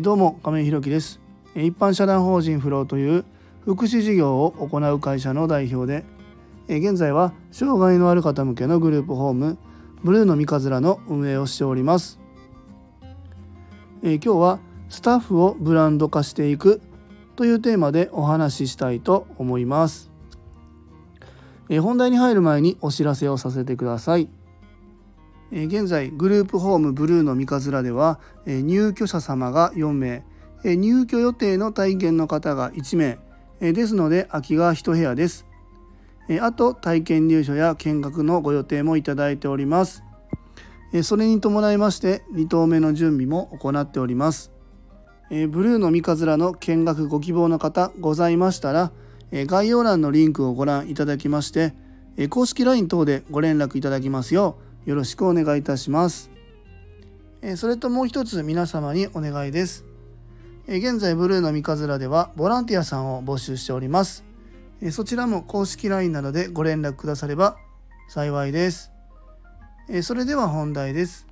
[0.00, 1.20] どうも亀井弘樹です。
[1.54, 3.24] 一般社団法人フローという
[3.64, 6.04] 福祉事業を行う会社の代表で
[6.68, 9.58] 現在は障害のある方向けのグループホーム
[10.02, 12.18] ブルーの三日面の運営をしております。
[14.02, 16.82] 今日はスタッフをブランド化していく
[17.36, 20.10] というテーマでお話ししたいと思います。
[21.80, 24.28] 本題に入る前にお知らせをさせてください。
[25.52, 30.24] 現在グループホームブルーの三日面では入居者様が4名。
[30.64, 33.18] 入居予定の体験の方が1名。
[33.60, 35.46] ですので空きが1部屋です。
[36.40, 40.02] あと体験入所や見学のご予定もいただいております。
[41.02, 44.50] それに伴いまして2棟目の準備も行っております。
[45.30, 48.92] ブルーの三日面の見学ご希望の方ございましたら
[49.32, 51.74] 概要欄のリンクをご覧いただきまして
[52.30, 56.30] 公式 LINE 等でご連絡いただきますようよろしくお願いいたします。
[57.56, 59.84] それともう一つ皆様にお願いです。
[60.68, 64.24] 現在ブルーの三日面ではボランティアさんを募集しております。
[64.92, 67.56] そちらも公式 LINE などでご連絡くだされば
[68.08, 68.92] 幸いです。
[70.02, 71.26] それでは本題です。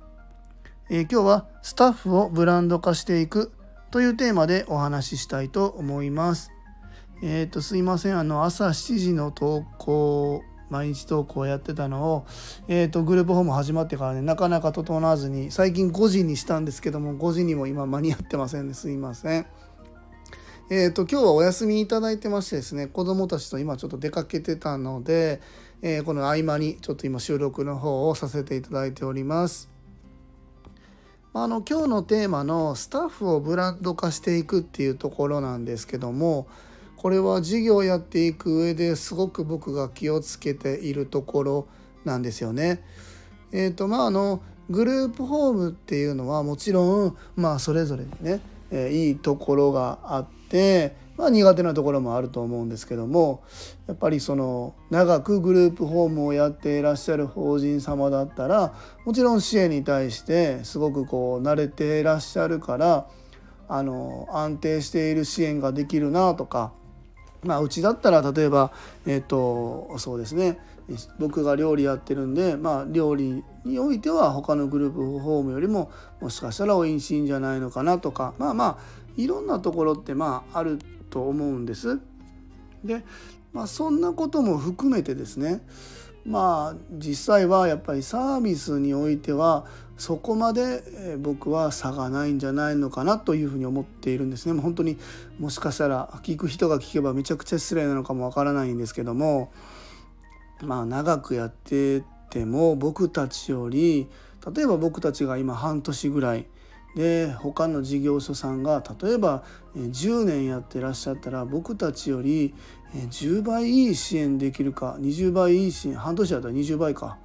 [0.89, 3.53] 今日はスタッフをブランド化していく
[3.89, 6.51] というテーマでお話ししたいと思います。
[7.23, 8.19] えっ、ー、とすいません。
[8.19, 12.25] あの朝7時の投稿毎日投稿やってたのを、
[12.67, 19.45] えーと、グループホーム始まってからねなかなか整わずに最近5時にしたんですけども5時にも今間に合ってませんですいません。
[20.67, 25.39] えーと、今日はお休みいただいてましてですね子供たちと今ちょっと出かけてたので、
[25.83, 29.69] えー、この合間にちょっと今収録の方をさせていただいております。
[31.37, 36.47] あの今日のテーマのスタッフをブランド化していくっていうところなんですけども
[36.97, 41.67] これは事業をやっていく上ですごく僕が気をつけているところ
[42.03, 42.83] なんですよね。
[43.51, 53.43] えっ、ー、とまああのグループホームっていうのはもちろんまあそれぞれね、えー、いいところがあって、まあ、苦手なところもあると思うんですけども
[53.87, 58.73] やっぱりその長くグループホームをやっていらっしゃる法人様だったら
[59.05, 63.07] もちろん支援に対してすごくこう慣れていらっしゃるから
[63.67, 66.73] あの安定している支援ができるなとか
[67.45, 68.71] まあ、うちだったら例えば、
[69.05, 70.59] えーと、そうですね
[71.17, 75.91] 僕が料理やってるんで、まあ、料理においては他のグループホームよりも
[76.21, 80.79] もしかしたらおいしいんじゃないのかなとかまあまあいろんなところってまあある
[81.09, 81.99] と思うんです。
[82.83, 83.03] で、
[83.53, 85.61] まあ、そんなことも含めてですね
[86.25, 89.65] まあ実際はやっぱりサービスにおいては
[89.97, 94.59] そこまで僕は差がないんじゃないのかなというふうに思っているんですね。
[94.59, 94.97] 本当に
[95.39, 99.51] もしかしたら聞く人が聞けばめちゃくちゃ失礼なのかもわからないんですけども
[100.61, 104.07] まあ長くやってても僕たちより
[104.53, 106.45] 例えば僕たちが今半年ぐらい
[106.95, 109.43] で他の事業所さんが例えば
[109.75, 112.53] 10年やってらっしゃったら僕たちより
[112.93, 117.17] 10倍いい支援できるか20倍いい支援半年だったら20倍か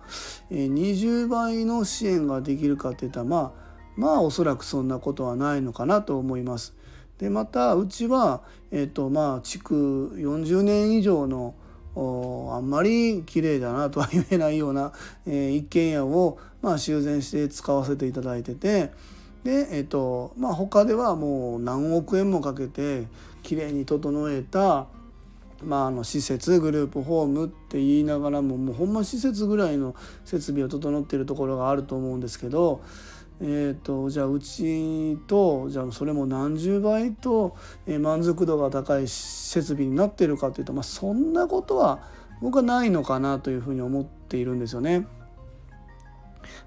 [0.51, 6.75] 20倍の支援ができるかっていったらまあまあおそらくそんなことはないのかなと思います。
[7.19, 11.55] でまたうちは、えーとまあ、築40年以上の
[11.95, 14.93] あんまり綺麗だなとは言えないような、
[15.27, 18.93] えー、一軒家を、まあ、修繕して使わせていただいてて。
[19.45, 23.07] で、えっとまあ、他ではもう何億円もかけて
[23.43, 24.87] きれいに整えた、
[25.63, 32.83] まあ、あの施設グループホームって言いながらももうほんま施設ぐらいの設備を整っているところがあると思うんですけど、
[33.41, 42.01] えーと、じゃあうちとじゃあそれも何十倍と満足度が高い設備になってるかというと、まあ、そんなことは
[42.43, 45.07] 僕はないのかなというふうに思っているんですよね。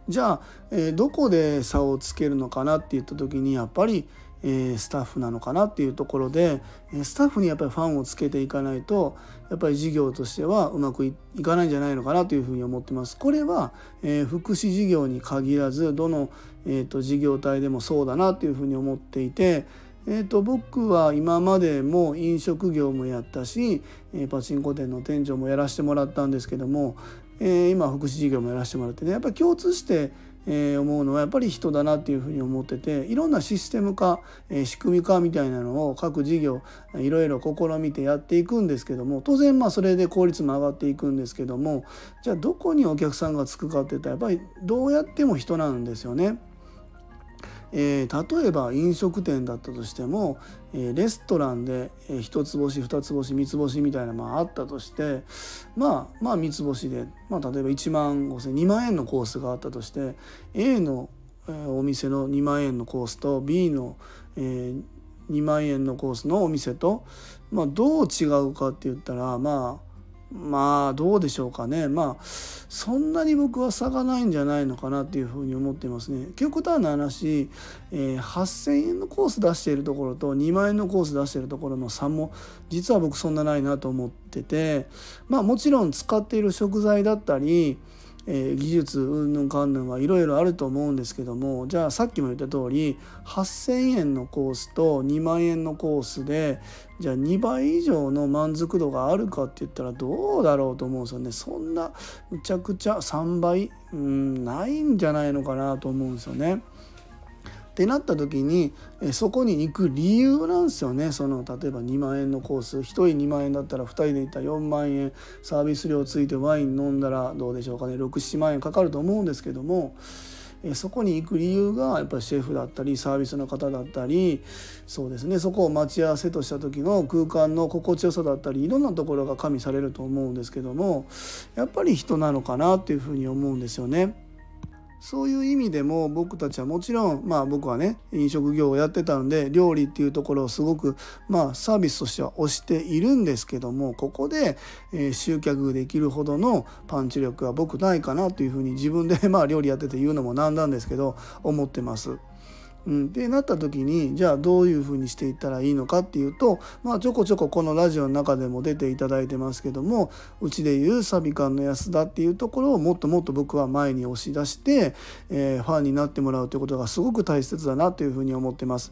[0.07, 4.07] じゃあ、えー、どこで差をつけるのかなって言った時にやっぱり、
[4.43, 6.61] えー、スタッフなのかなっていうところで
[7.03, 9.15] スタッフにやっぱりファンをつけていかないと
[9.49, 13.17] やっぱり事業としてはうまくいかないんじゃないのかなというふうに思ってます。
[13.17, 13.71] これは、
[14.01, 16.29] えー、福祉事業に限らずどの、
[16.65, 19.65] えーと、事業体でもそうだなというふうに思っていて
[20.05, 23.81] えーと、僕は今までも飲食業もやったし、
[24.13, 26.97] えー、パチンコ店の店長もやらせてもらったんですけども
[27.39, 30.11] えー、今福祉事業もやらせてもらってねやっぱり共通して、
[30.45, 34.19] えー、思うのはやっぱり人だなっていうふうに思ってていろんなシステム化、
[34.49, 36.61] えー、仕組み化みたいなのを各事業
[36.95, 41.85] いろいろ試みてやっていくんですけども当然まあそれで効率も上がっていくんですけども
[42.23, 46.37] じゃあどこにお客さんがつくかっていったらやっぱりどうやっても人なんですよね。
[47.75, 50.37] えー、例えば飲食店だったとしても、
[50.73, 55.23] えー、レストランで1つ星2つ星3つ星みたいなまああったとして
[55.75, 60.15] まあまあ3つ星で、まあ、例えば1万5,000 2万円のコースがあったとして
[60.53, 61.09] A の
[61.47, 63.97] お店の2万円のコースと B の、
[64.37, 64.73] え
[65.29, 67.05] 2万円のコースのお店と、
[67.51, 69.92] まあ、どう違うかって言ったらまあ
[70.33, 71.87] まあどうでしょうかね。
[71.87, 76.29] まあそんなに僕は差がないんじゃないのかなっていうふうに思ってますね。
[76.35, 77.49] 極端な話、
[77.91, 82.33] えー、8,000円のコース出しているところと2万円のコース出しているところの差も
[82.69, 84.87] 実は僕そんなないなと思ってて
[85.29, 87.77] まあもちろん使っている食材だったり
[88.25, 96.61] えー、技術云々かんぬんはいろいろあると思うんですけどもじゃあさっきも言った通り8,000円のコースと2万円のコースで
[96.99, 101.91] じゃあ2倍以上の満足度があるかって言ったらどうだろうと思うんですよねそんな
[102.31, 106.61] むちゃくちゃ3倍うんないんじゃないのかなと思うんですよね。
[107.73, 108.71] ってなった時に
[109.11, 111.11] そこに行く理由なんですよね。
[111.11, 112.77] その例えば2万円のコース。
[112.77, 115.11] 1人2万円だったら2人で行ったら4万円。
[115.41, 117.95] サービス料ついてワイン飲んだらどうでしょうかね。
[117.95, 119.95] 67万円かかると思うんですけども
[120.75, 124.43] そこに行く理由がやっぱりシェフだったりサービスの方だったり
[124.85, 125.39] そうですね。
[125.39, 131.07] そこを待ち合わせとした時の空間の心地よさだったりいろんなところが加味されると思うんですけども
[131.55, 134.22] やっぱり人なのかなっていうふうに思うんですよね。
[135.03, 140.95] そういう意味でも僕たちはもちろんまあ僕はね飲食業をやってたんで料理っていうところをすごく
[141.27, 144.57] まあサービスとしては推しているんですけどもここで、
[144.93, 152.17] え集客できるほどのパンチ力は僕ないかなというふうに自分でまあ料理やってて言うのもなんなんですけど思ってます。
[152.85, 164.95] うん、ってなった時にじゃあどういうふうにしていったらいいのかっていうと、まあ、ちょこちょここのラジオの中でも出ていただいてますけどもうちでいうサビ館の安田っていうところをもっともっと僕は前に押し出して、
[165.29, 168.91] えー、ファンになってもらうということがすごく大切だなというふうに思ってます。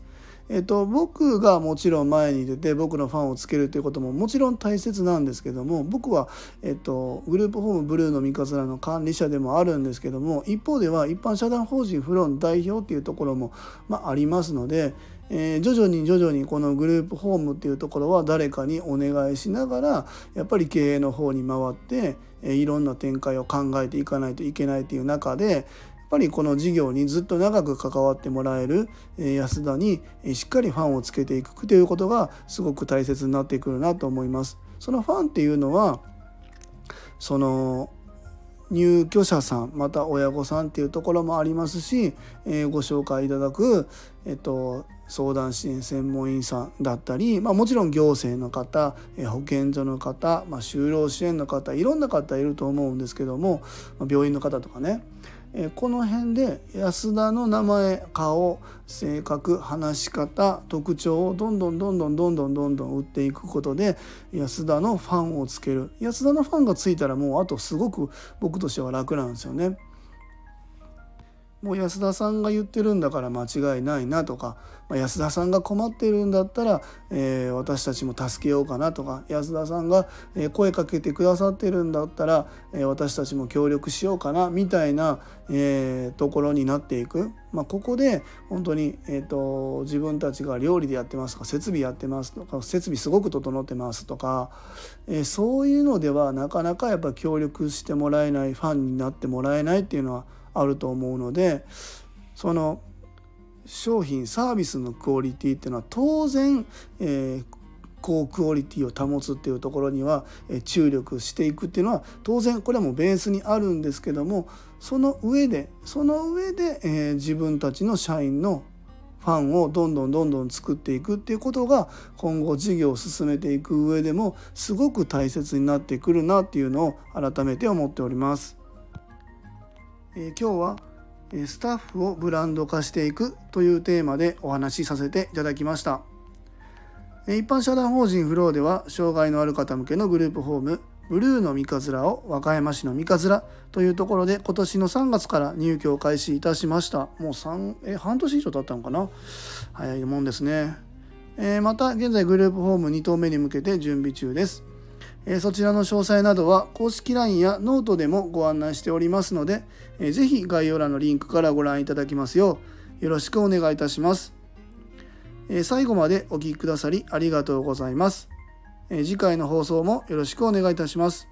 [0.54, 6.28] えっと、僕がもちろん前に出て僕のファンをつけるということももちろん大切なんですけども僕は、
[6.62, 13.54] えっと、グループホームブルーの三日面の管理者でもあるんですけども一方では一般社団法人フロン代表っていうところも、
[13.88, 14.94] まあ、りますので、
[15.30, 20.06] えー、徐々に徐々にこのグループホームっていうところは誰かにお願いしながら
[20.36, 25.66] やっぱり経営の方に回って、え、いろんな展開を考えていかないといけないという中で
[26.12, 30.02] ぱりこの事業にずっと長く関わってもらえる安田に
[30.34, 34.58] しっかりファンをつけていくということがすごく大切になってくるなと思います。
[34.78, 36.02] そのファンっていうのは
[37.18, 37.90] その
[38.72, 42.14] 入居者さんまた親御さんっていうところもありますし、
[42.46, 43.88] えー、ご紹介いただく、
[44.26, 53.62] えっと、相談支援専門員さんだったり、まあ、もちろん行政の方、えー、保健所の方、まあ、就労支援の方いろんな方いると思うんですけども、
[54.00, 55.04] まあ、病院の方とかね
[55.54, 63.98] えこの辺で安田の名前顔性格話し方特徴をどんどんどんどんどんどんどんどん売っていくことで
[64.32, 68.10] 安田のファンをつける安田のファンがついたらもうあとすごく
[68.40, 69.78] 僕としては楽なんですよね。
[71.62, 74.58] もう安田さんが言ってるんだから間違いないなとか、
[74.90, 76.82] まあ、安田さんが困ってるんだったら、
[77.12, 80.08] えー、私たちも助けようかなとか安田さんが
[80.54, 85.20] 声かけてくださってるんだったら、えー、私たちも協力しようかなみたいな、
[85.52, 94.50] えー、ところになっていく、まあ、ここで本当に、えーと、自分たちが料理でやってますとか設備やってますとか設備すごく整ってますとか、
[95.08, 101.66] えそういうのではなかなかやっぱ協力してもらえないファンになってもらえないっていうのはあると思うので
[102.36, 102.82] その
[103.66, 106.66] 商品サービスのクオリティっていうのは当然、
[107.00, 107.46] えー、
[108.02, 110.26] 高クオリティを保つっていうところには
[110.66, 114.48] 注力していくっていうのは当然これはもうベースにあるんですけども
[114.80, 118.64] その上でその上で、えー、自分たちの社員の
[119.20, 128.61] ファンをどんどんどんどん作っていくっていうことが今後事業を進めていく上でもすごく大切になってくるなっていうのを改めて思っております。
[130.16, 130.76] え今日は
[131.46, 136.02] スタッフをブランド化していくというテーマでお話しさせていただきました。
[137.28, 147.08] 一般社団法人フローでは障害のある方向けのグループホームブルーノ三葛を和歌山市の三葛というところで今年の3月から入居を開始いたしました。
[147.20, 149.10] もう3え半年以上経ったのかな？
[149.72, 150.76] 早いもんですね、
[151.38, 154.64] え、また現在グループホーム2棟目に向けて準備中です。
[155.26, 159.64] えそちらの詳細などは公式 LINE やノートでもご案内しておりますので、
[160.00, 162.58] えぜひ概要欄のリンクからご覧いただきますよ
[163.02, 164.34] うよろしくお願いいたします。
[165.50, 168.30] え最後までお聴きくださりありがとうございます。
[168.90, 171.28] え次回の放送もよろしくお願いいたします。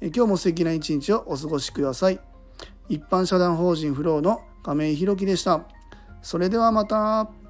[0.00, 2.20] え今日も素敵な一日をお過ごしください。
[2.88, 5.64] 一般社団法人フローの亀井宏樹でした。
[6.22, 7.45] それではまた。